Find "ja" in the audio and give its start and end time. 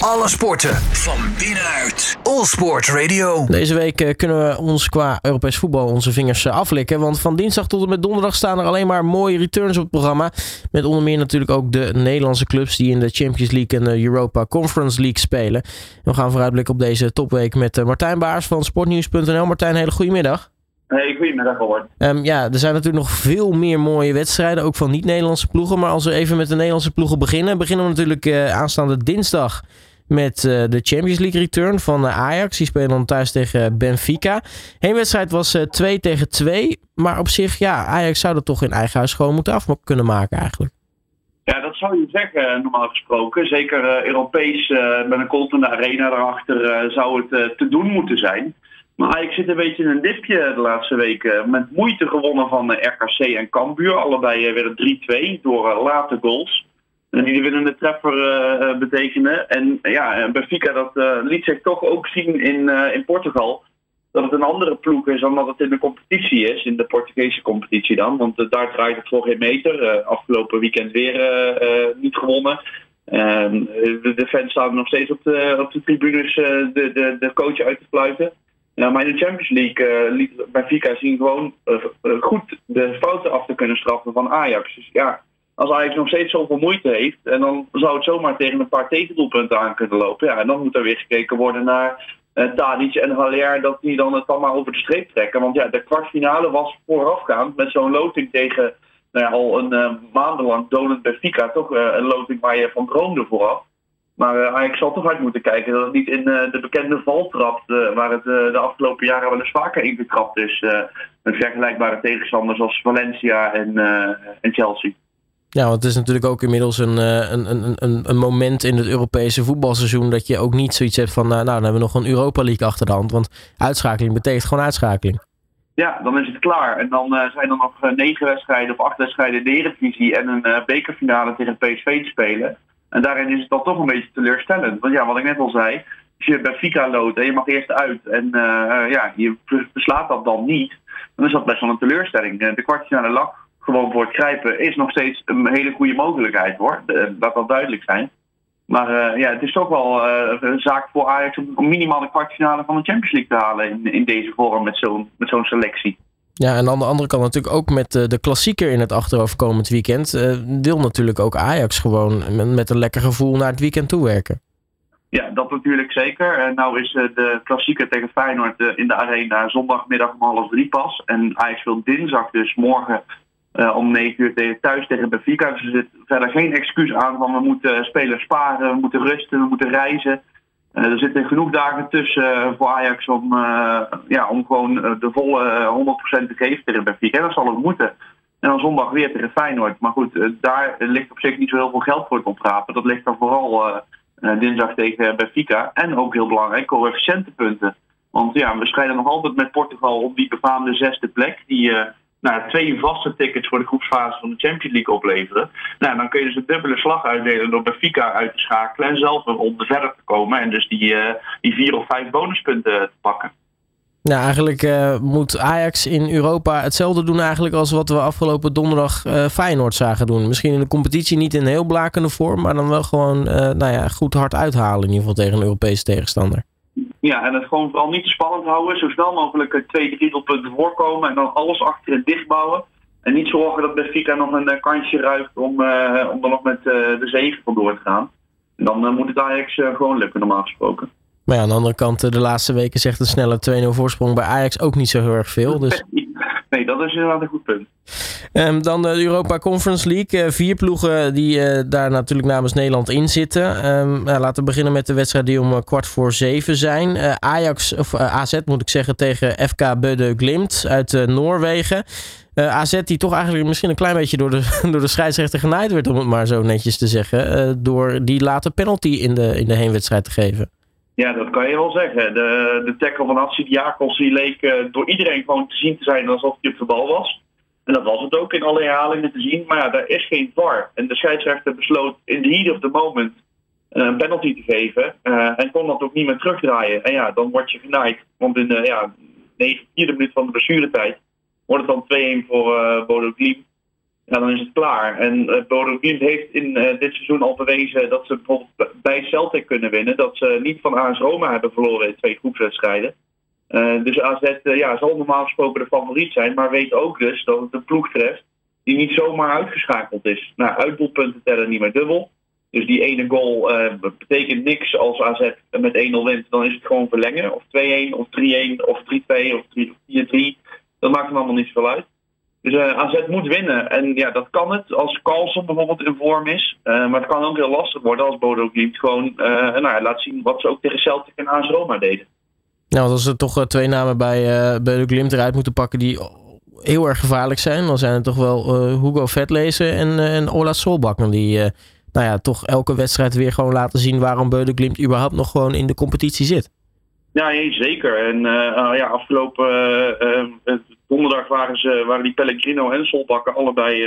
22.24-22.44, 37.58-37.84, 41.44-41.60, 59.82-60.30, 78.74-78.90, 84.92-85.22, 90.26-90.36, 95.54-95.66, 99.26-99.32, 115.52-115.62, 125.74-126.00, 134.94-135.06, 138.90-139.12, 149.20-149.32, 156.32-156.56, 165.08-165.30, 184.08-184.28, 198.34-198.58, 223.72-223.88, 227.00-227.26, 241.36-241.42, 270.94-271.12, 279.58-279.68, 286.92-287.10, 288.62-288.94, 294.10-294.18, 304.42-304.78, 323.94-324.10, 342.06-342.18, 347.12-347.30, 348.76-348.86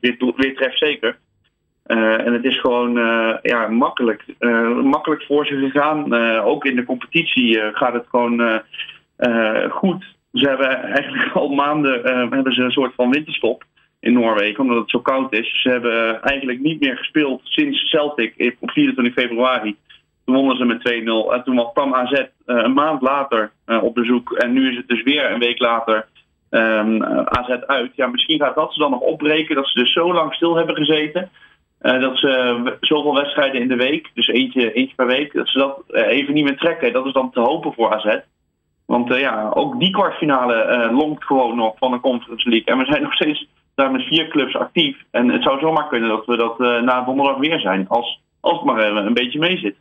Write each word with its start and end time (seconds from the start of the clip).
weer, 0.00 0.16
weer 0.36 0.54
trefzeker. 0.54 1.18
en 1.86 2.32
het 2.32 2.44
is 2.44 2.60
gewoon 2.60 2.92
ja, 3.42 3.68
makkelijk, 3.68 4.24
makkelijk 4.82 5.22
voor 5.22 5.46
ze 5.46 5.56
gegaan. 5.56 6.14
ook 6.42 6.64
in 6.64 6.76
de 6.76 6.84
competitie 6.84 7.60
gaat 7.72 7.92
het 7.92 8.06
gewoon 8.08 8.62
goed. 9.70 10.04
Ze 10.32 10.48
hebben 10.48 10.82
eigenlijk 10.82 11.32
al 11.32 11.48
maanden 11.48 12.02
hebben 12.30 12.52
ze 12.52 12.62
een 12.62 12.70
soort 12.70 12.94
van 12.94 13.10
winterstop 13.10 13.64
in 14.00 14.12
Noorwegen, 14.12 14.60
omdat 14.60 14.78
het 14.78 14.90
zo 14.90 15.00
koud 15.00 15.32
is. 15.32 15.62
Ze 15.62 15.68
hebben 15.68 16.22
eigenlijk 16.22 16.60
niet 16.60 16.80
meer 16.80 16.96
gespeeld 16.96 17.40
sinds 17.44 17.88
Celtic 17.88 18.54
op 18.60 18.70
24 18.70 19.14
februari. 19.14 19.76
Toen 20.30 20.38
wonnen 20.38 20.56
ze 20.56 20.64
met 20.64 21.28
2-0. 21.28 21.32
En 21.32 21.42
toen 21.44 21.72
kwam 21.72 21.94
AZ 21.94 22.12
uh, 22.12 22.26
een 22.46 22.72
maand 22.72 23.02
later 23.02 23.52
uh, 23.66 23.82
op 23.82 23.94
bezoek. 23.94 24.32
En 24.32 24.52
nu 24.52 24.70
is 24.70 24.76
het 24.76 24.88
dus 24.88 25.02
weer 25.02 25.30
een 25.30 25.38
week 25.38 25.58
later 25.58 26.06
um, 26.50 27.04
AZ 27.04 27.48
uit. 27.48 27.90
Ja, 27.94 28.06
misschien 28.06 28.38
gaat 28.38 28.54
dat 28.54 28.72
ze 28.72 28.78
dan 28.78 28.90
nog 28.90 29.00
opbreken. 29.00 29.54
Dat 29.54 29.68
ze 29.68 29.78
dus 29.78 29.92
zo 29.92 30.12
lang 30.12 30.34
stil 30.34 30.56
hebben 30.56 30.76
gezeten. 30.76 31.30
Dat 31.78 32.18
ze 32.18 32.76
zoveel 32.80 33.14
wedstrijden 33.14 33.60
in 33.60 33.68
de 33.68 33.76
week, 33.76 34.10
dus 34.14 34.26
eentje, 34.26 34.72
eentje 34.72 34.94
per 34.94 35.06
week, 35.06 35.32
dat 35.32 35.48
ze 35.48 35.58
dat 35.58 35.82
even 35.88 36.34
niet 36.34 36.44
meer 36.44 36.56
trekken. 36.56 36.92
Dat 36.92 37.06
is 37.06 37.12
dan 37.12 37.30
te 37.30 37.40
hopen 37.40 37.72
voor 37.72 37.94
AZ. 37.94 38.18
Want 38.86 39.14
ja, 39.14 39.50
ook 39.54 39.80
die 39.80 39.90
kwartfinale 39.90 40.88
longt 40.92 41.24
gewoon 41.24 41.56
nog 41.56 41.78
van 41.78 41.90
de 41.90 42.00
Conference 42.00 42.48
League. 42.48 42.66
En 42.66 42.78
we 42.78 42.84
zijn 42.84 43.02
nog 43.08 43.14
steeds 43.14 43.48
daar 43.74 43.90
met 43.90 44.02
vier 44.02 44.28
clubs 44.28 44.56
actief. 44.56 44.96
En 45.10 45.28
het 45.28 45.42
zou 45.42 45.60
zomaar 45.60 45.88
kunnen 45.88 46.08
dat 46.08 46.26
we 46.26 46.36
dat 46.36 46.58
na 46.58 47.04
donderdag 47.04 47.36
weer 47.38 47.60
zijn. 47.60 47.88
Als, 47.88 48.20
als 48.40 48.56
het 48.56 48.64
maar 48.64 48.96
een 48.96 49.14
beetje 49.14 49.38
mee 49.38 49.58
zit. 49.58 49.76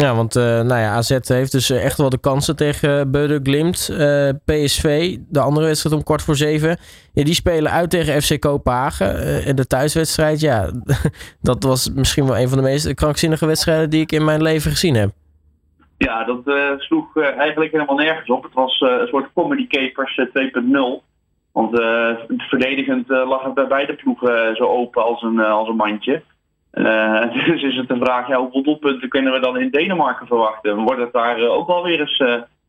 Ja, 0.00 0.14
want 0.14 0.36
uh, 0.36 0.42
nou 0.44 0.80
ja, 0.80 0.92
AZ 0.92 1.18
heeft 1.24 1.52
dus 1.52 1.70
eh, 1.70 1.84
echt 1.84 1.98
wel 1.98 2.10
de 2.10 2.20
kansen 2.20 2.56
tegen 2.56 3.10
Beude 3.10 3.40
Glimt. 3.42 3.88
Uh, 3.90 4.28
PSV, 4.44 5.16
de 5.28 5.40
andere 5.40 5.66
wedstrijd 5.66 5.96
om 5.96 6.02
kwart 6.02 6.22
voor 6.22 6.36
zeven. 6.36 6.76
Ja, 7.12 7.24
die 7.24 7.34
spelen 7.34 7.72
uit 7.72 7.90
tegen 7.90 8.22
FC 8.22 8.40
Kopenhagen. 8.40 9.44
en 9.44 9.56
de 9.56 9.66
thuiswedstrijd, 9.66 10.40
ja, 10.40 10.70
dat 11.50 11.62
was 11.62 11.92
misschien 11.92 12.26
wel 12.26 12.38
een 12.38 12.48
van 12.48 12.58
de 12.58 12.64
meest 12.64 12.94
krankzinnige 12.94 13.46
wedstrijden 13.46 13.90
die 13.90 14.00
ik 14.00 14.12
in 14.12 14.24
mijn 14.24 14.42
leven 14.42 14.70
gezien 14.70 14.94
heb. 14.94 15.10
Ja, 15.98 16.24
dat 16.24 16.42
sloeg 16.78 17.16
eigenlijk 17.16 17.72
helemaal 17.72 17.96
nergens 17.96 18.28
op. 18.28 18.42
Het 18.42 18.54
was 18.54 18.80
een 18.80 19.06
soort 19.06 19.30
comedy 19.34 19.66
capers 19.66 20.20
2.0. 20.20 21.04
Want 21.52 21.80
uh, 21.80 22.10
verdedigend 22.36 23.10
uh, 23.10 23.28
lag 23.28 23.44
het 23.44 23.54
bij 23.54 23.66
beide 23.66 23.94
ploegen 23.94 24.48
uh, 24.48 24.54
zo 24.54 24.64
open 24.64 25.04
als 25.04 25.22
een, 25.22 25.40
als 25.40 25.68
een 25.68 25.76
mandje. 25.76 26.22
dus 27.46 27.62
is 27.62 27.76
het 27.76 27.90
een 27.90 28.04
vraag, 28.04 28.28
ja, 28.28 28.38
hoeveel 28.38 28.62
doelpunten 28.62 29.08
kunnen 29.08 29.32
we 29.32 29.40
dan 29.40 29.58
in 29.58 29.70
Denemarken 29.70 30.26
verwachten? 30.26 30.76
Wordt 30.76 31.00
het 31.00 31.12
daar 31.12 31.48
ook 31.48 31.68
alweer 31.68 32.00
eens 32.00 32.22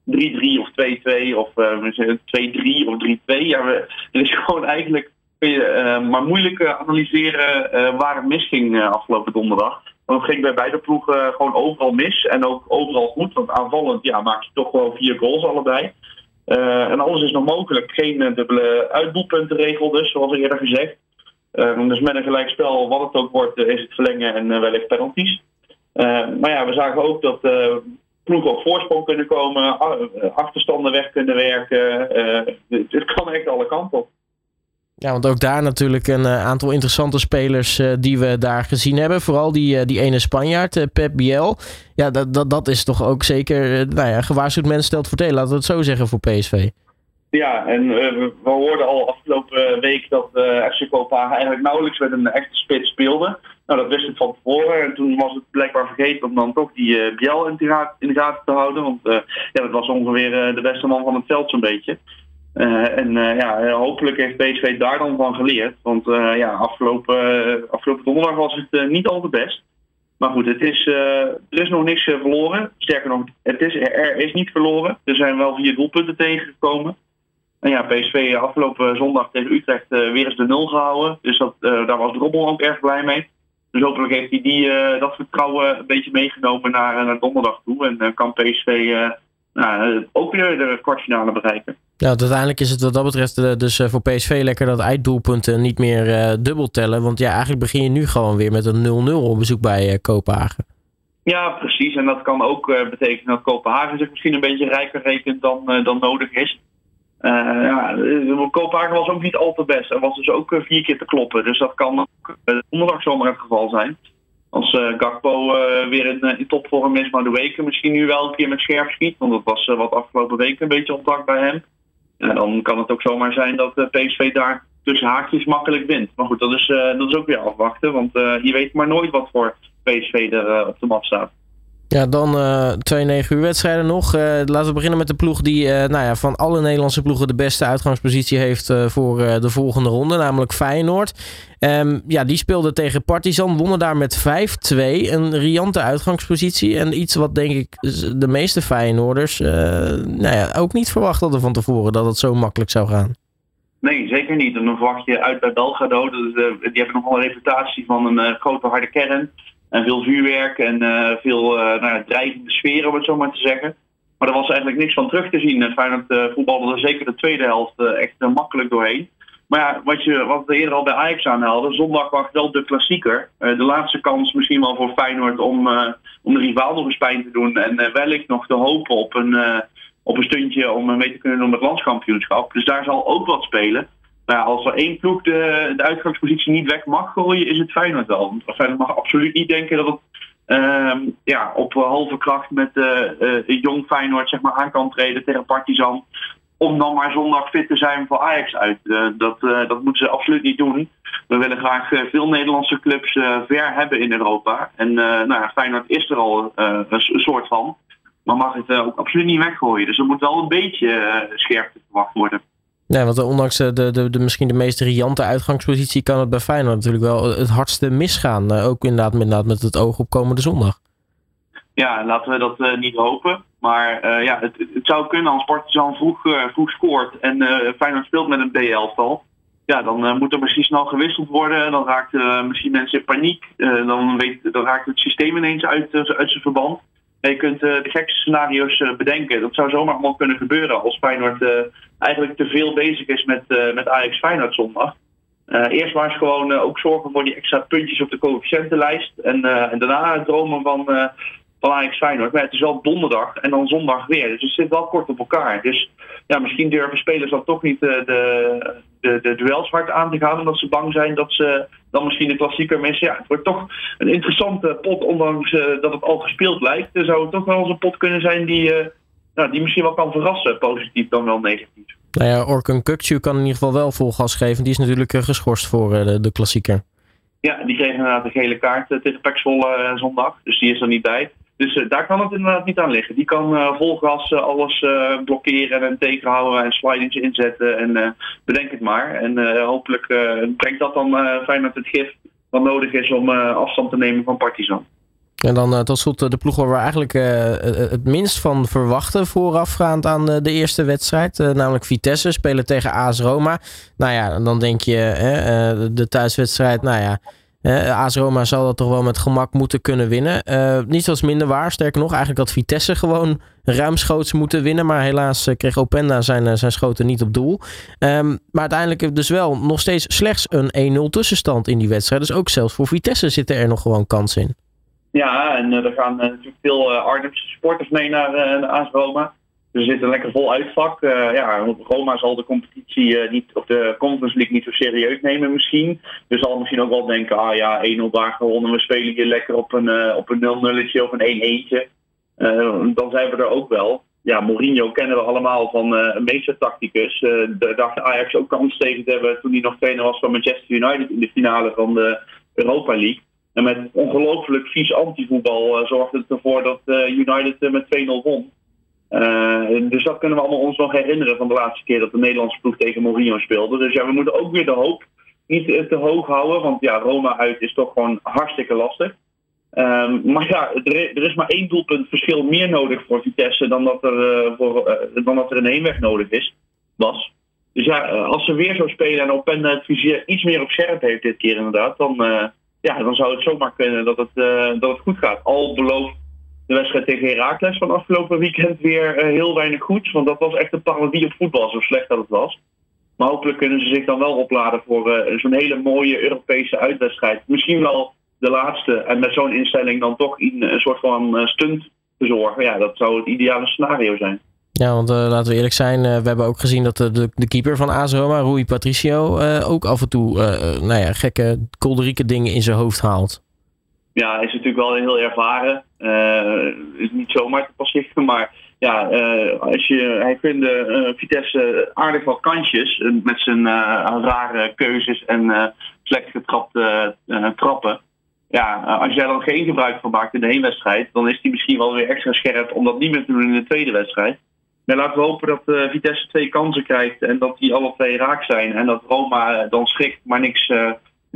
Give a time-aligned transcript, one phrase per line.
[0.05, 3.17] 3-3 of 2-2 of 2-3 of 3-2?
[3.25, 9.81] Ja, het is gewoon eigenlijk, kun je maar moeilijk analyseren waar het misging afgelopen donderdag.
[10.05, 13.33] Want het ging bij beide ploegen gewoon overal mis en ook overal goed.
[13.33, 15.91] Want aanvallend ja, maak je toch wel vier goals allebei.
[16.45, 17.91] Uh, en alles is nog mogelijk.
[17.91, 20.95] Geen uh, dubbele uitdoelpuntenregel dus, zoals eerder gezegd.
[21.55, 25.41] Uh, dus met een gelijkspel, wat het ook wordt, is het verlengen en wellicht penalties.
[26.39, 27.39] maar ja, we zagen ook dat
[28.23, 29.79] ploegen op voorsprong kunnen komen,
[30.35, 32.07] achterstanden weg kunnen werken.
[32.69, 34.07] het kan echt alle kanten op.
[34.97, 39.21] Ja, want ook daar natuurlijk een aantal interessante spelers die we daar gezien hebben.
[39.21, 41.57] Vooral die, die ene Spanjaard, Pep Biel.
[41.95, 45.49] Ja, dat, dat, dat is toch ook zeker nou ja, gewaarschuwd mens stelt voor laten
[45.49, 46.69] we het zo zeggen voor PSV.
[47.35, 50.29] Ja, en we hoorden al afgelopen week dat
[50.71, 53.37] FC Kopenhagen eigenlijk nauwelijks met een echte spits speelde.
[53.65, 54.83] Nou, dat wist ik van tevoren.
[54.83, 58.51] En toen was het blijkbaar vergeten om dan toch die Biel in de, gaten te
[58.51, 58.83] houden.
[58.83, 61.97] Want ja, dat was ongeveer de beste man van het veld zo'n beetje.
[62.55, 65.75] Uh, en uh, ja, hopelijk heeft PSV daar dan van geleerd.
[65.81, 69.63] Want uh, ja, afgelopen, afgelopen donderdag was het niet al te best.
[70.17, 72.71] Maar goed, het is, er is nog niks verloren.
[72.77, 74.97] Sterker nog, het is, er is niet verloren.
[75.03, 76.95] Er zijn wel vier doelpunten tegengekomen.
[77.65, 81.17] En ja, PSV afgelopen zondag tegen Utrecht weer eens de nul gehouden.
[81.21, 83.27] Dus dat, daar was Drobbel ook erg blij mee.
[83.71, 84.69] Dus hopelijk heeft hij die,
[84.99, 87.87] dat vertrouwen een beetje meegenomen naar, naar donderdag toe.
[87.87, 88.95] En kan PSV
[89.53, 91.75] nou, ook weer de kwartfinale bereiken.
[91.97, 95.61] Ja, uiteindelijk is het wat dat betreft eh, dus eh, voor PSV lekker dat einddoelpunten
[95.61, 97.01] niet meer uh, dubbel tellen.
[97.01, 99.95] Want ja, eigenlijk begin je nu gewoon weer met een 0-0 op bezoek bij uh,
[100.01, 100.65] Kopenhagen.
[101.23, 101.95] Ja, precies.
[101.95, 105.83] En dat kan ook uh, betekenen dat Kopenhagen zich misschien een beetje rijker rekent dan,
[105.83, 106.59] dan nodig is.
[107.21, 107.95] Ja,
[108.51, 109.91] Kopenhagen was ook niet al te best.
[109.91, 111.43] Er was dus ook vier keer te kloppen.
[111.43, 112.37] Dus dat kan ook
[112.69, 113.97] donderdag zomaar het geval zijn.
[114.49, 115.51] Als Gakpo
[115.89, 118.89] weer in, in topvorm is, maar de weken misschien nu wel een keer met scherp
[118.89, 119.15] schiet.
[119.17, 121.63] Want dat was wat afgelopen weken een beetje ontdakt bij hem.
[122.17, 126.09] En dan kan het ook zomaar zijn dat PSV daar tussen haakjes makkelijk wint.
[126.15, 127.93] Maar goed, dat is, uh, dat is ook weer afwachten.
[127.93, 131.31] Want uh, je weet maar nooit wat voor PSV er uh, op de mat staat.
[131.87, 134.15] Ja, dan uh, twee 9 uur wedstrijden nog.
[134.15, 137.27] Uh, laten we beginnen met de ploeg die uh, nou ja, van alle Nederlandse ploegen
[137.27, 141.13] de beste uitgangspositie heeft voor de volgende ronde, namelijk Feyenoord.
[141.59, 144.25] Um, ja, die speelde tegen Partizan, wonnen daar met
[144.73, 144.77] 5-2.
[144.77, 147.67] Een riante uitgangspositie en iets wat denk ik
[148.19, 152.71] de meeste Feyenoorders nou ja, ook niet verwacht hadden van tevoren dat het zo makkelijk
[152.71, 153.11] zou gaan.
[153.79, 154.55] Nee, zeker niet.
[154.55, 156.09] En dan verwacht je uit bij Belgrado.
[156.09, 159.31] Dus, die hebben nogal een reputatie van een grote harde kern.
[159.75, 160.79] En veel vuurwerk en
[161.21, 163.75] veel nou, drijvende sfeer, om het zo maar te zeggen.
[164.17, 165.73] Maar er was eigenlijk niks van terug te zien.
[165.73, 169.09] Feyenoord voetbalde er zeker de tweede helft echt makkelijk doorheen.
[169.47, 172.65] Maar ja, wat, je, wat we eerder al bij Ajax aanhaalden, zondag wacht wel de
[172.65, 173.29] klassieker.
[173.37, 175.67] de laatste kans misschien wel voor Feyenoord om,
[176.21, 177.57] om de rivaal nog eens pijn te doen.
[177.57, 179.63] En wellicht nog te hopen op een
[180.05, 182.53] op een stuntje om mee te kunnen doen met landskampioenschap.
[182.53, 183.87] Dus daar zal ook wat spelen.
[184.25, 187.71] Maar ja, als er één ploeg de, de uitgangspositie niet weg mag gooien, is het
[187.71, 188.19] Feyenoord wel.
[188.19, 189.99] Want Feyenoord mag absoluut niet denken dat het
[190.47, 195.23] uh, ja, op halve kracht met uh, uh, jong Feyenoord zeg maar, aan kan treden
[195.23, 196.05] tegen Partizan.
[196.57, 198.79] Om dan maar zondag fit te zijn voor Ajax uit.
[198.83, 200.89] Uh, dat, dat moeten ze absoluut niet doen.
[201.27, 203.11] We willen graag veel Nederlandse clubs
[203.47, 204.71] ver hebben in Europa.
[204.75, 207.77] En nou ja, Feyenoord is er al een soort van.
[208.23, 209.87] Maar mag het ook absoluut niet weggooien.
[209.87, 212.41] Dus er moet wel een beetje scherpte verwacht worden.
[212.87, 216.75] Nee, want ondanks de, de, de, misschien de meest riante uitgangspositie kan het bij Feyenoord
[216.75, 218.51] natuurlijk wel het hardste misgaan.
[218.51, 220.79] ook inderdaad met, het oog op komende zondag.
[221.73, 223.43] Ja, laten we dat uh, niet hopen.
[223.59, 226.21] Maar ja, het, het, zou kunnen als Partizan vroeg,
[226.53, 227.37] vroeg scoort en
[227.77, 229.23] Feyenoord speelt met een B-elftal.
[229.65, 231.71] Ja, dan moet er misschien snel gewisseld worden.
[231.71, 232.13] Dan raakt
[232.47, 233.45] misschien mensen in paniek.
[233.57, 236.79] dan, weet, dan raakt het systeem ineens uit, uit zijn verband
[237.29, 239.41] je kunt uh, de gekste scenario's uh, bedenken.
[239.41, 241.49] Dat zou zomaar allemaal kunnen gebeuren als Feyenoord uh,
[241.99, 244.95] eigenlijk te veel bezig is met, met Ajax Feyenoord zondag.
[245.69, 249.17] eerst maar eens gewoon ook zorgen voor die extra puntjes op de coëfficiëntenlijst.
[249.17, 250.85] En, en daarna dromen van,
[251.59, 252.31] van Ajax Feyenoord.
[252.31, 254.29] Maar het is wel donderdag en dan zondag weer.
[254.29, 255.61] Dus het zit wel kort op elkaar.
[255.61, 255.89] Dus
[256.27, 258.03] ja, misschien durven spelers dan toch niet de,
[259.05, 260.39] de, de, de duels hard aan te gaan.
[260.39, 263.07] Omdat ze bang zijn dat ze dan misschien de klassieker missen.
[263.07, 266.89] Ja, het wordt toch een interessante pot, ondanks uh, dat het al gespeeld lijkt.
[266.93, 268.85] Er zou het toch wel eens een pot kunnen zijn die, uh,
[269.35, 270.57] nou, die misschien wel kan verrassen.
[270.57, 271.85] Positief dan wel negatief.
[272.11, 274.63] Nou ja, Orkun Kukcu kan in ieder geval wel vol gas geven.
[274.63, 276.83] Die is natuurlijk uh, geschorst voor de, de klassieker.
[277.39, 280.35] Ja, die kreeg inderdaad een gele kaart tegen Pexvol zondag.
[280.43, 281.31] Dus die is er niet bij.
[281.57, 283.15] Dus uh, daar kan het inderdaad niet aan liggen.
[283.15, 284.85] Die kan uh, vol gas uh, alles
[285.25, 289.15] blokkeren en tegenhouden en slidings inzetten en bedenk het maar.
[289.15, 290.05] En hopelijk
[290.57, 292.13] brengt dat dan fijn met het gif
[292.49, 294.85] wat nodig is om afstand te nemen van Partizan.
[295.45, 297.13] En dan tot slot de ploeg waar we eigenlijk
[297.91, 301.37] het minst van verwachten voorafgaand aan de eerste wedstrijd.
[301.37, 303.59] namelijk Vitesse spelen tegen AS Roma.
[303.97, 307.19] Nou ja, dan denk je de thuiswedstrijd, nou ja...
[307.65, 310.41] Uh, AS Roma zal dat toch wel met gemak moeten kunnen winnen.
[310.49, 311.71] Uh, niet zoals minder waar.
[311.71, 314.85] Sterker nog, eigenlijk had Vitesse gewoon ruimschoots moeten winnen.
[314.85, 317.59] Maar helaas uh, kreeg Openda zijn, zijn schoten niet op doel.
[317.99, 322.21] Um, maar uiteindelijk dus wel nog steeds slechts een 1-0 tussenstand in die wedstrijd.
[322.21, 324.55] Dus ook zelfs voor Vitesse zitten er nog gewoon kansen in.
[325.11, 329.33] Ja, en er gaan natuurlijk veel Arnhemse supporters mee naar, naar AS Roma.
[329.75, 331.01] Ze zitten lekker vol uitvak.
[331.01, 335.21] Uh, ja, Roma zal de competitie uh, niet, of de Conference League niet zo serieus
[335.21, 336.01] nemen misschien.
[336.27, 338.71] Dus zal misschien ook wel denken, ah ja, 1-0 daar gewonnen.
[338.71, 341.87] We spelen hier lekker op een, uh, op een 0-0'tje of een 1-1'tje.
[342.93, 344.03] dan zijn we er ook wel.
[344.21, 347.19] Ja, Mourinho kennen we allemaal van een meestertacticus.
[347.49, 350.75] daar dacht Ajax ook kans tegen te hebben toen hij nog trainer was van Manchester
[350.75, 352.19] United in de finale van de
[352.53, 353.21] Europa League.
[353.53, 358.51] En met ongelooflijk vies antivoetbal zorgde het ervoor dat United met 2-0 won.
[359.09, 362.17] Uh, dus dat kunnen we allemaal ons nog herinneren van de laatste keer dat de
[362.17, 363.77] Nederlandse ploeg tegen Mourinho speelde.
[363.77, 365.03] Dus ja, we moeten ook weer de hoop
[365.47, 366.61] niet te hoog houden.
[366.61, 369.15] Want ja, Roma uit is toch gewoon hartstikke lastig.
[369.73, 374.03] Um, maar ja, er, is maar één doelpunt verschil meer nodig voor Vitesse dan dat
[374.03, 376.55] er, uh, voor, dan dat er een heenweg nodig is,
[376.95, 377.33] was.
[377.73, 381.01] Dus ja, als ze weer zo spelen en Openda het vizier iets meer op scherp
[381.01, 382.15] heeft dit keer inderdaad, dan,
[382.81, 384.29] ja, dan zou het zomaar kunnen dat het,
[384.81, 385.43] dat het goed gaat.
[385.43, 386.14] Al belooft
[386.67, 390.11] de wedstrijd tegen Herakles van afgelopen weekend weer uh, heel weinig goed.
[390.11, 392.59] Want dat was echt een parodie op voetbal, zo slecht dat het was.
[393.17, 397.41] Maar hopelijk kunnen ze zich dan wel opladen voor uh, zo'n hele mooie Europese uitwedstrijd.
[397.45, 398.93] Misschien wel de laatste.
[398.93, 402.63] En met zo'n instelling dan toch in, een soort van stunt zorgen.
[402.63, 404.39] Ja, dat zou het ideale scenario zijn.
[404.71, 407.89] Ja, want laten we eerlijk zijn, we hebben ook gezien dat de, de keeper van
[407.89, 410.33] AS Roma, Rui Patricio, ook af en toe
[410.81, 413.44] nou ja, gekke, kolderieke dingen in zijn hoofd haalt.
[414.21, 415.83] Ja, is natuurlijk wel heel ervaren.
[415.99, 421.91] Uh, is niet zomaar te passieren, maar ja, uh, als je, hij vindt uh, Vitesse
[421.93, 423.65] aardig wat kansjes met zijn
[424.23, 427.15] rare keuzes en slecht getrapte
[427.55, 427.99] trappen.
[428.49, 431.77] Ja, als jij dan geen gebruik van maakt in de heenwedstrijd, dan is hij misschien
[431.77, 434.37] wel weer extra scherp om dat niet meer te doen in de tweede wedstrijd.
[434.85, 438.43] Maar laten we hopen dat Vitesse twee kansen krijgt en dat die alle twee raak
[438.43, 438.73] zijn.
[438.73, 440.71] En dat Roma dan schrikt, maar niks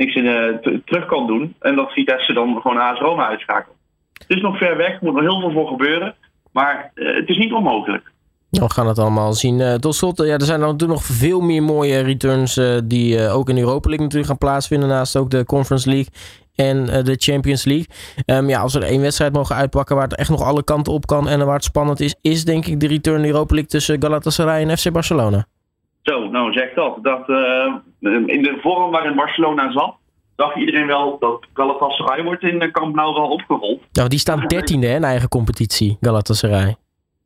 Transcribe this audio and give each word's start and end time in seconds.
niks 0.00 0.14
in, 0.14 0.24
uh, 0.24 0.80
terug 0.84 1.06
kan 1.06 1.26
doen. 1.26 1.54
En 1.60 1.76
dat 1.76 1.92
Vitesse 1.92 2.32
dan 2.32 2.60
gewoon 2.60 2.78
AS 2.78 2.98
Roma 2.98 3.28
uitschakelt. 3.28 3.76
Het 4.12 4.36
is 4.36 4.42
nog 4.42 4.58
ver 4.58 4.76
weg, 4.76 4.88
er 4.88 4.98
moet 5.00 5.12
nog 5.12 5.22
heel 5.22 5.40
veel 5.40 5.52
voor 5.52 5.68
gebeuren. 5.68 6.14
Maar 6.52 6.90
uh, 6.94 7.16
het 7.16 7.28
is 7.28 7.36
niet 7.36 7.52
onmogelijk. 7.52 8.12
We 8.50 8.70
gaan 8.70 8.88
het 8.88 8.98
allemaal 8.98 9.32
zien. 9.32 9.58
Uh, 9.58 9.74
tot 9.74 9.94
slot, 9.94 10.16
ja, 10.18 10.34
er 10.34 10.42
zijn 10.42 10.60
natuurlijk 10.60 10.90
nog 10.90 11.04
veel 11.04 11.40
meer 11.40 11.62
mooie 11.62 12.00
returns 12.00 12.60
die 12.84 13.28
ook 13.28 13.48
in 13.48 13.58
Europa 13.58 13.88
League 13.88 14.06
natuurlijk 14.06 14.30
gaan 14.30 14.48
plaatsvinden. 14.48 14.88
Naast 14.88 15.16
ook 15.16 15.30
de 15.30 15.44
Conference 15.44 15.88
League 15.88 16.12
en 16.54 17.04
de 17.04 17.14
Champions 17.18 17.64
League. 17.64 17.86
Um, 18.26 18.48
ja, 18.48 18.60
als 18.60 18.74
we 18.74 18.80
er 18.80 18.86
één 18.86 19.00
wedstrijd 19.00 19.32
mogen 19.32 19.56
uitpakken 19.56 19.96
waar 19.96 20.08
het 20.08 20.16
echt 20.16 20.30
nog 20.30 20.42
alle 20.42 20.64
kanten 20.64 20.92
op 20.92 21.06
kan 21.06 21.28
en 21.28 21.46
waar 21.46 21.54
het 21.54 21.64
spannend 21.64 22.00
is, 22.00 22.14
is 22.20 22.44
denk 22.44 22.66
ik 22.66 22.80
de 22.80 22.86
return 22.86 23.24
Europa 23.24 23.54
League 23.54 23.70
tussen 23.70 24.02
Galatasaray 24.02 24.62
en 24.62 24.78
FC 24.78 24.92
Barcelona. 24.92 25.46
Zo, 26.02 26.28
nou 26.28 26.52
zeg 26.52 26.74
dat. 26.74 26.98
dat 27.02 27.28
in 28.26 28.42
de 28.42 28.58
vorm 28.62 28.90
waarin 28.90 29.14
Barcelona 29.14 29.72
zat, 29.72 29.96
dacht 30.36 30.56
iedereen 30.56 30.86
wel 30.86 31.18
dat 31.18 31.46
Galatasaray 31.54 32.24
wordt 32.24 32.42
in 32.42 32.58
de 32.58 32.70
Camp 32.70 32.94
Nou 32.94 33.14
wel 33.14 33.28
opgerold. 33.28 33.82
Nou, 33.92 34.08
die 34.08 34.18
staan 34.18 34.46
dertiende 34.46 34.86
in 34.86 35.04
eigen 35.04 35.28
competitie, 35.28 35.96
Galatasaray. 36.00 36.76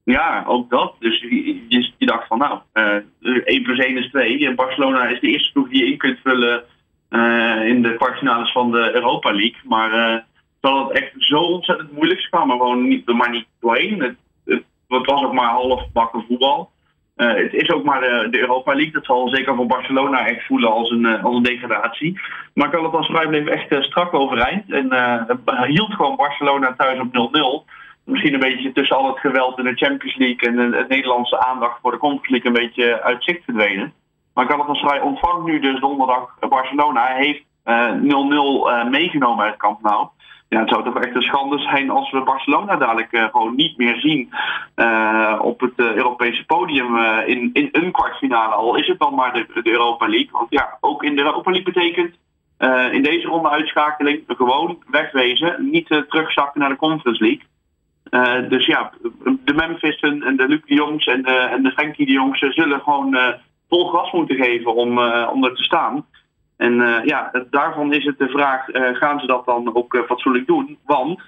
Ja, 0.04 0.44
ook 0.46 0.70
dat. 0.70 0.94
Dus 0.98 1.20
je, 1.20 1.92
dacht 1.98 2.26
van 2.26 2.38
nou, 2.38 2.58
uh, 2.74 3.40
1 3.44 3.62
plus 3.62 3.78
1 3.78 3.96
is 3.96 4.10
2. 4.10 4.46
En 4.46 4.54
Barcelona 4.54 5.06
is 5.06 5.20
de 5.20 5.28
eerste 5.28 5.52
ploeg 5.52 5.68
die 5.68 5.84
je 5.84 5.90
in 5.90 5.98
kunt 5.98 6.18
vullen 6.22 6.64
uh, 7.10 7.68
in 7.68 7.82
de 7.82 7.94
kwartfinales 7.96 8.52
van 8.52 8.70
de 8.70 8.94
Europa 8.94 9.30
League. 9.30 9.60
Maar 9.64 10.24
terwijl 10.60 10.88
het 10.88 10.98
echt 10.98 11.12
zo 11.18 11.36
ontzettend 11.36 11.92
moeilijk 11.92 12.26
kwam 12.30 12.50
er 12.50 12.56
gewoon 12.56 12.88
niet, 12.88 13.08
er 13.08 13.16
maar 13.16 13.30
niet 13.30 13.46
doorheen. 13.60 14.02
Het, 14.02 14.16
het, 14.44 14.62
het 14.88 15.06
was 15.06 15.24
ook 15.24 15.32
maar 15.32 15.50
half 15.50 15.92
bakken 15.92 16.24
voetbal. 16.28 16.70
Uh, 17.16 17.34
het 17.34 17.52
is 17.52 17.70
ook 17.70 17.84
maar 17.84 18.00
de, 18.00 18.28
de, 18.30 18.38
Europa 18.38 18.72
League. 18.72 18.92
Dat 18.92 19.04
zal 19.04 19.28
zeker 19.28 19.54
voor 19.54 19.66
Barcelona 19.66 20.26
echt 20.26 20.46
voelen 20.46 20.70
als 20.70 20.90
een, 20.90 21.22
als 21.22 21.36
een 21.36 21.42
degradatie. 21.42 22.20
Maar 22.54 22.70
Galatasaray 22.70 23.26
bleef 23.26 23.46
echt 23.46 23.84
strak 23.84 24.14
overeind. 24.14 24.70
En 24.70 24.88
hield 25.66 25.94
gewoon 25.94 26.16
Barcelona 26.16 26.74
thuis 26.76 27.00
op 27.00 27.64
0-0 27.66 27.72
misschien 28.04 28.34
een 28.34 28.40
beetje 28.40 28.72
tussen 28.72 28.96
al 28.96 29.06
het 29.06 29.18
geweld 29.18 29.58
in 29.58 29.64
de 29.64 29.74
Champions 29.74 30.16
League 30.16 30.48
en 30.48 30.56
de, 30.56 30.76
het 30.76 30.88
Nederlandse 30.88 31.46
aandacht 31.46 31.78
voor 31.82 31.90
de 31.90 31.98
Conference 31.98 32.30
League 32.30 32.50
een 32.50 32.66
beetje 32.66 33.02
uit 33.02 33.24
zicht 33.24 33.44
verdwenen. 33.44 33.92
Maar 34.34 34.46
Galatasaray 34.46 35.00
ontvangt 35.00 35.46
nu 35.46 35.60
dus 35.60 35.80
donderdag 35.80 36.38
Barcelona. 36.48 37.06
Hij 37.06 37.24
heeft 37.24 37.42
0-0 37.42 37.46
uh, 37.66 38.84
meegenomen 38.88 39.44
uit 39.44 39.56
Camp 39.56 39.82
Nou. 39.82 40.08
Ja, 40.48 40.60
het 40.60 40.68
zou 40.68 40.84
toch 40.84 41.00
echt 41.00 41.14
een 41.14 41.22
schande 41.22 41.58
zijn 41.58 41.90
als 41.90 42.10
we 42.10 42.20
Barcelona 42.20 42.76
dadelijk 42.76 43.12
uh, 43.12 43.24
gewoon 43.24 43.54
niet 43.54 43.76
meer 43.76 44.00
zien 44.00 44.32
uh, 44.76 45.38
op 45.42 45.60
het 45.60 45.72
uh, 45.76 45.94
Europese 45.94 46.44
podium 46.44 46.96
in, 47.26 47.50
in 47.52 47.68
een 47.72 47.92
kwartfinale. 47.92 48.54
Al 48.54 48.76
is 48.76 48.86
het 48.86 48.98
dan 48.98 49.14
maar 49.14 49.32
de, 49.32 49.46
de, 49.62 49.70
Europa 49.70 50.08
League. 50.08 50.28
Want 50.30 50.46
ja, 50.50 50.76
ook 50.80 51.02
in 51.02 51.16
de 51.16 51.22
Europa 51.22 51.50
League 51.50 51.72
betekent 51.72 52.14
in 52.92 53.02
deze 53.02 53.26
ronde 53.26 53.48
uitschakeling 53.48 54.22
gewoon 54.26 54.82
wegwezen. 54.90 55.70
Niet 55.70 55.86
terugzakken 55.86 56.60
naar 56.60 56.68
de 56.68 56.76
Conference 56.76 57.22
League. 57.22 58.48
Dus 58.48 58.66
ja, 58.66 58.92
de 59.44 59.54
Memphis 59.54 60.00
en 60.00 60.36
de 60.36 60.48
Luc 60.48 60.60
de 60.64 60.74
Jongs 60.74 61.06
en 61.06 61.22
de, 61.22 61.32
en 61.32 61.62
de 61.62 62.04
Jongs 62.04 62.38
zullen 62.38 62.80
gewoon 62.80 63.16
vol 63.68 63.88
gas 63.88 64.12
moeten 64.12 64.36
geven 64.36 64.74
om, 64.74 64.98
om 65.28 65.44
er 65.44 65.54
te 65.54 65.62
staan. 65.62 66.06
En 66.56 67.02
ja, 67.04 67.30
daarvan 67.50 67.92
is 67.92 68.04
het 68.04 68.18
de 68.18 68.28
vraag, 68.28 68.64
gaan 68.72 69.20
ze 69.20 69.26
dat 69.26 69.46
dan 69.46 69.74
ook 69.74 70.04
fatsoenlijk 70.06 70.46
doen? 70.46 70.78
Want 70.84 71.20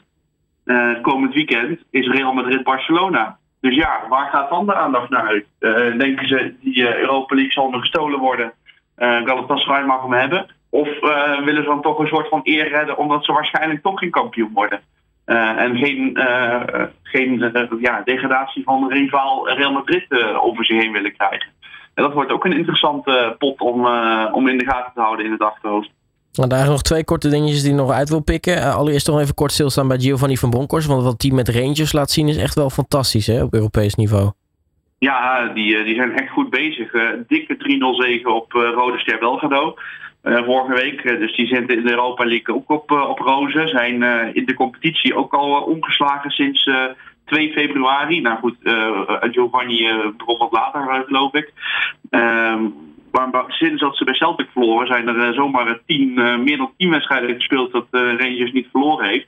komend 1.02 1.34
weekend 1.34 1.80
is 1.90 2.08
Real 2.08 2.32
Madrid-Barcelona. 2.32 3.38
Dus 3.60 3.74
ja, 3.74 4.00
waar 4.08 4.30
gaat 4.30 4.50
dan 4.50 4.66
de 4.66 4.74
aandacht 4.74 5.10
naar 5.10 5.26
uit? 5.26 5.46
denken 5.98 6.28
ze, 6.28 6.54
die 6.60 6.98
Europa 6.98 7.34
League 7.34 7.52
zal 7.52 7.70
nog 7.70 7.80
gestolen 7.80 8.18
worden? 8.18 8.52
Galatasaray 8.96 9.84
mag 9.84 10.02
hem 10.02 10.12
hebben? 10.12 10.46
Of 10.70 10.88
willen 11.44 11.62
ze 11.62 11.68
dan 11.68 11.82
toch 11.82 11.98
een 11.98 12.06
soort 12.06 12.28
van 12.28 12.40
eer 12.42 12.68
redden 12.68 12.96
omdat 12.96 13.24
ze 13.24 13.32
waarschijnlijk 13.32 13.82
toch 13.82 13.98
geen 13.98 14.10
kampioen 14.10 14.52
worden? 14.52 14.80
Uh, 15.26 15.60
en 15.60 15.76
geen, 15.76 16.18
uh, 16.18 16.62
geen 17.02 17.32
uh, 17.56 17.80
ja, 17.80 18.02
degradatie 18.04 18.62
van 18.62 18.92
rivaal 18.92 19.50
Real 19.50 19.72
Madrid 19.72 20.06
over 20.40 20.64
zich 20.64 20.82
heen 20.82 20.92
willen 20.92 21.16
krijgen. 21.16 21.48
En 21.96 22.02
dat 22.02 22.12
wordt 22.12 22.32
ook 22.32 22.44
een 22.44 22.56
interessante 22.56 23.34
pot 23.38 23.60
om, 23.60 23.86
om 24.32 24.48
in 24.48 24.58
de 24.58 24.64
gaten 24.64 24.92
te 24.94 25.00
houden 25.00 25.24
in 25.24 25.32
het 25.32 25.40
achterhoofd. 25.40 25.90
Nou, 26.32 26.48
daar 26.48 26.68
nog 26.68 26.82
twee 26.82 27.04
korte 27.04 27.28
dingetjes 27.28 27.62
die 27.62 27.70
ik 27.70 27.76
nog 27.76 27.90
uit 27.90 28.08
wil 28.08 28.22
pikken. 28.22 28.72
allereerst 28.72 29.06
nog 29.06 29.20
even 29.20 29.34
kort 29.34 29.52
stilstaan 29.52 29.88
bij 29.88 29.98
Giovanni 29.98 30.36
van 30.36 30.50
Bronckhorst. 30.50 30.88
Want 30.88 31.02
wat 31.02 31.18
team 31.18 31.34
met 31.34 31.48
Rangers 31.48 31.92
laat 31.92 32.10
zien 32.10 32.28
is 32.28 32.36
echt 32.36 32.54
wel 32.54 32.70
fantastisch 32.70 33.26
hè, 33.26 33.42
op 33.42 33.54
Europees 33.54 33.94
niveau. 33.94 34.30
Ja, 34.98 35.48
die, 35.54 35.84
die 35.84 35.94
zijn 35.94 36.12
echt 36.12 36.30
goed 36.30 36.50
bezig. 36.50 36.90
dikke 37.26 37.54
3-0 37.54 38.04
zegen 38.04 38.34
op 38.34 38.52
Rode 38.52 38.98
Ster 38.98 39.18
Belgrado. 39.18 39.74
Uh, 40.22 40.44
vorige 40.44 40.74
week. 40.74 41.02
dus 41.02 41.36
die 41.36 41.46
zitten 41.46 41.76
in 41.76 41.84
de 41.84 41.90
Europa 41.90 42.24
League 42.24 42.54
ook 42.54 42.70
op, 42.70 42.90
uh, 42.90 43.08
op 43.08 43.18
rozen. 43.18 43.68
Zijn 43.68 44.02
uh, 44.02 44.34
in 44.34 44.44
de 44.44 44.54
competitie 44.54 45.16
ook 45.16 45.34
al 45.34 45.62
ongeslagen 45.62 46.30
sinds 46.30 46.70
2 47.26 47.52
februari. 47.52 48.20
Nou 48.20 48.38
goed, 48.38 48.56
Giovanni 49.20 49.88
begon 50.16 50.38
wat 50.38 50.52
later, 50.52 51.04
geloof 51.06 51.34
ik. 51.34 51.52
Ehm, 52.10 52.62
maar 53.10 53.44
sinds 53.48 53.80
dat 53.80 53.96
ze 53.96 54.04
bij 54.04 54.14
Celtic 54.14 54.48
verloren, 54.52 54.86
zijn 54.86 55.08
er 55.08 55.34
zomaar 55.34 55.78
tien, 55.86 56.14
meer 56.44 56.56
dan 56.56 56.72
10 56.76 56.90
wedstrijden 56.90 57.34
gespeeld 57.34 57.72
dat 57.72 57.86
Rangers 57.90 58.52
niet 58.52 58.68
verloren 58.70 59.08
heeft. 59.08 59.26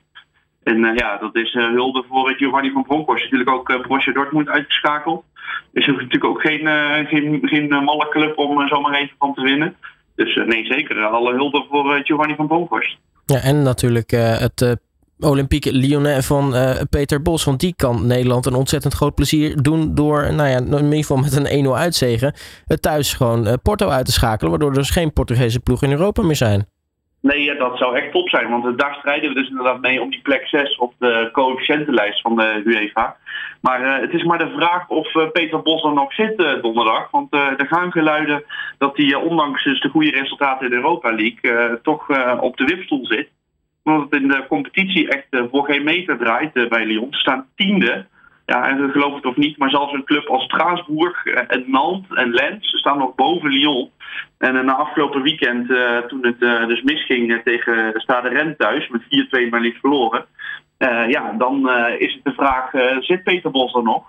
En 0.62 0.94
ja, 0.94 1.16
dat 1.16 1.36
is 1.36 1.52
hulde 1.52 2.04
voor 2.08 2.34
Giovanni 2.36 2.70
van 2.70 2.82
Bronckhorst. 2.82 3.24
Natuurlijk 3.24 3.50
ook 3.50 3.86
Borussia 3.86 4.12
Dortmund 4.12 4.48
uitgeschakeld. 4.48 5.24
Dus 5.72 5.86
er 5.86 5.92
is 5.92 5.98
natuurlijk 5.98 6.24
ook 6.24 6.40
geen, 6.40 6.66
geen, 7.06 7.38
geen 7.42 7.68
malle 7.84 8.08
club 8.08 8.38
om 8.38 8.68
zomaar 8.68 8.94
even 8.94 9.16
van 9.18 9.34
te 9.34 9.42
winnen. 9.42 9.76
Dus 10.16 10.34
nee, 10.34 10.64
zeker. 10.64 11.04
Alle 11.04 11.34
hulde 11.34 11.64
voor 11.70 12.00
Giovanni 12.02 12.34
van 12.34 12.46
Bronckhorst. 12.46 12.98
Ja, 13.24 13.40
en 13.42 13.62
natuurlijk 13.62 14.10
het 14.10 14.78
Olympique 15.20 15.72
Lyonnais 15.72 16.26
van 16.26 16.54
Peter 16.90 17.22
Bos. 17.22 17.44
Want 17.44 17.60
die 17.60 17.74
kan 17.76 18.06
Nederland 18.06 18.46
een 18.46 18.54
ontzettend 18.54 18.94
groot 18.94 19.14
plezier 19.14 19.62
doen 19.62 19.94
door, 19.94 20.34
nou 20.34 20.48
ja, 20.48 20.56
in 20.56 20.84
ieder 20.84 20.94
geval 20.94 21.16
met 21.16 21.36
een 21.36 21.66
1-0 21.66 21.70
uitzegen, 21.70 22.34
het 22.66 22.82
thuis 22.82 23.14
gewoon 23.14 23.58
Porto 23.62 23.88
uit 23.88 24.06
te 24.06 24.12
schakelen. 24.12 24.50
Waardoor 24.50 24.70
er 24.70 24.76
dus 24.76 24.90
geen 24.90 25.12
Portugese 25.12 25.60
ploeg 25.60 25.82
in 25.82 25.90
Europa 25.90 26.22
meer 26.22 26.36
zijn. 26.36 26.66
Nee, 27.20 27.42
ja, 27.42 27.54
dat 27.54 27.78
zou 27.78 27.96
echt 27.96 28.12
top 28.12 28.28
zijn. 28.28 28.48
Want 28.48 28.78
daar 28.78 28.94
strijden 28.94 29.28
we 29.28 29.34
dus 29.34 29.48
inderdaad 29.48 29.80
mee 29.80 30.00
om 30.02 30.10
die 30.10 30.22
plek 30.22 30.46
6 30.46 30.76
op 30.76 30.94
de 30.98 31.28
coëfficiëntenlijst 31.32 32.20
van 32.20 32.36
de 32.36 32.62
UEFA. 32.64 33.16
Maar 33.60 34.00
het 34.00 34.12
is 34.12 34.24
maar 34.24 34.38
de 34.38 34.54
vraag 34.56 34.88
of 34.88 35.32
Peter 35.32 35.62
Bos 35.62 35.84
er 35.84 35.92
nog 35.92 36.12
zit 36.12 36.36
donderdag. 36.62 37.10
Want 37.10 37.32
er 37.32 37.66
gaan 37.68 37.92
geluiden 37.92 38.44
dat 38.78 38.96
hij 38.96 39.14
ondanks 39.14 39.64
dus 39.64 39.80
de 39.80 39.88
goede 39.88 40.10
resultaten 40.10 40.64
in 40.64 40.70
de 40.70 40.76
Europa 40.76 41.14
League 41.14 41.80
toch 41.82 42.08
op 42.40 42.56
de 42.56 42.64
wipstoel 42.64 43.06
zit. 43.06 43.28
Omdat 43.88 44.10
het 44.10 44.22
in 44.22 44.28
de 44.28 44.46
competitie 44.48 45.08
echt 45.08 45.26
voor 45.50 45.64
geen 45.64 45.84
meter 45.84 46.18
draait 46.18 46.68
bij 46.68 46.86
Lyon. 46.86 47.06
Ze 47.10 47.18
staan 47.18 47.46
tiende. 47.56 48.06
Ja, 48.46 48.68
en 48.68 48.90
geloof 48.90 49.14
het 49.14 49.26
of 49.26 49.36
niet, 49.36 49.58
maar 49.58 49.70
zelfs 49.70 49.92
een 49.92 50.04
club 50.04 50.26
als 50.26 50.44
Straatsburg 50.44 51.24
en 51.26 51.64
Nantes 51.66 52.16
en 52.16 52.30
Lens 52.30 52.68
staan 52.68 52.98
nog 52.98 53.14
boven 53.14 53.50
Lyon. 53.50 53.90
En 54.38 54.64
na 54.64 54.74
afgelopen 54.74 55.22
weekend, 55.22 55.66
toen 56.08 56.26
het 56.26 56.40
dus 56.68 56.82
misging 56.82 57.40
tegen 57.44 57.92
Stade 57.94 58.28
Rennes 58.28 58.56
thuis, 58.56 58.88
met 58.88 59.02
4-2 59.02 59.48
maar 59.50 59.60
niet 59.60 59.78
verloren. 59.80 60.26
Ja, 61.08 61.34
dan 61.38 61.70
is 61.98 62.14
het 62.14 62.24
de 62.24 62.32
vraag, 62.32 62.70
zit 63.00 63.22
Peter 63.22 63.50
Bos 63.50 63.74
er 63.74 63.82
nog? 63.82 64.02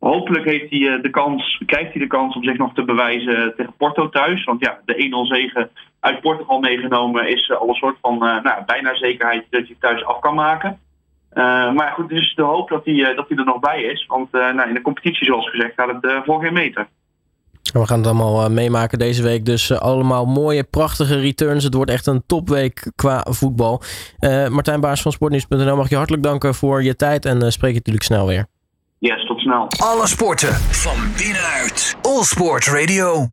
Hopelijk 0.00 0.44
heeft 0.44 0.70
hij 0.70 1.00
de 1.00 1.10
kans, 1.10 1.62
krijgt 1.66 1.92
hij 1.92 2.02
de 2.02 2.06
kans 2.06 2.36
om 2.36 2.44
zich 2.44 2.56
nog 2.56 2.74
te 2.74 2.84
bewijzen 2.84 3.54
tegen 3.56 3.74
Porto 3.76 4.08
thuis. 4.08 4.44
Want 4.44 4.64
ja, 4.64 4.78
de 4.84 5.24
1-0 5.24 5.34
zegen 5.34 5.70
uit 6.00 6.20
Portugal 6.20 6.60
meegenomen 6.60 7.28
is 7.28 7.50
al 7.50 7.68
een 7.68 7.74
soort 7.74 7.96
van 8.00 8.18
nou, 8.18 8.64
bijna 8.66 8.94
zekerheid 8.94 9.46
dat 9.50 9.66
hij 9.66 9.76
thuis 9.80 10.04
af 10.04 10.18
kan 10.18 10.34
maken. 10.34 10.78
Uh, 11.34 11.72
maar 11.72 11.92
goed, 11.92 12.10
is 12.10 12.34
de 12.34 12.42
hoop 12.42 12.68
dat 12.68 12.84
hij, 12.84 12.94
uh, 12.94 13.16
dat 13.16 13.28
hij 13.28 13.36
er 13.36 13.44
nog 13.44 13.60
bij 13.60 13.82
is. 13.82 14.06
Want 14.06 14.28
uh, 14.32 14.52
nou, 14.52 14.68
in 14.68 14.74
de 14.74 14.80
competitie, 14.80 15.26
zoals 15.26 15.50
gezegd, 15.50 15.72
gaat 15.76 16.02
het 16.02 16.24
voor 16.24 16.42
geen 16.42 16.52
meter. 16.52 16.88
We 17.72 17.86
gaan 17.86 17.98
het 17.98 18.06
allemaal 18.06 18.50
meemaken 18.50 18.98
deze 18.98 19.22
week. 19.22 19.44
Dus 19.44 19.72
allemaal 19.78 20.26
mooie, 20.26 20.64
prachtige 20.64 21.20
returns. 21.20 21.64
Het 21.64 21.74
wordt 21.74 21.90
echt 21.90 22.06
een 22.06 22.22
topweek 22.26 22.92
qua 22.94 23.26
voetbal. 23.28 23.82
Martijn 24.48 24.80
Baas 24.80 25.02
van 25.02 25.12
Sportnieuws.nl 25.12 25.76
mag 25.76 25.88
je 25.88 25.96
hartelijk 25.96 26.22
danken 26.22 26.54
voor 26.54 26.82
je 26.82 26.96
tijd. 26.96 27.24
En 27.24 27.52
spreek 27.52 27.70
je 27.70 27.76
natuurlijk 27.76 28.04
snel 28.04 28.26
weer. 28.26 28.46
Yes, 29.02 29.26
tot 29.26 29.40
snel. 29.40 29.66
Alle 29.78 30.06
sporten 30.06 30.54
van 30.54 31.12
binnenuit. 31.16 31.96
All 32.02 32.22
Sport 32.22 32.66
Radio. 32.66 33.26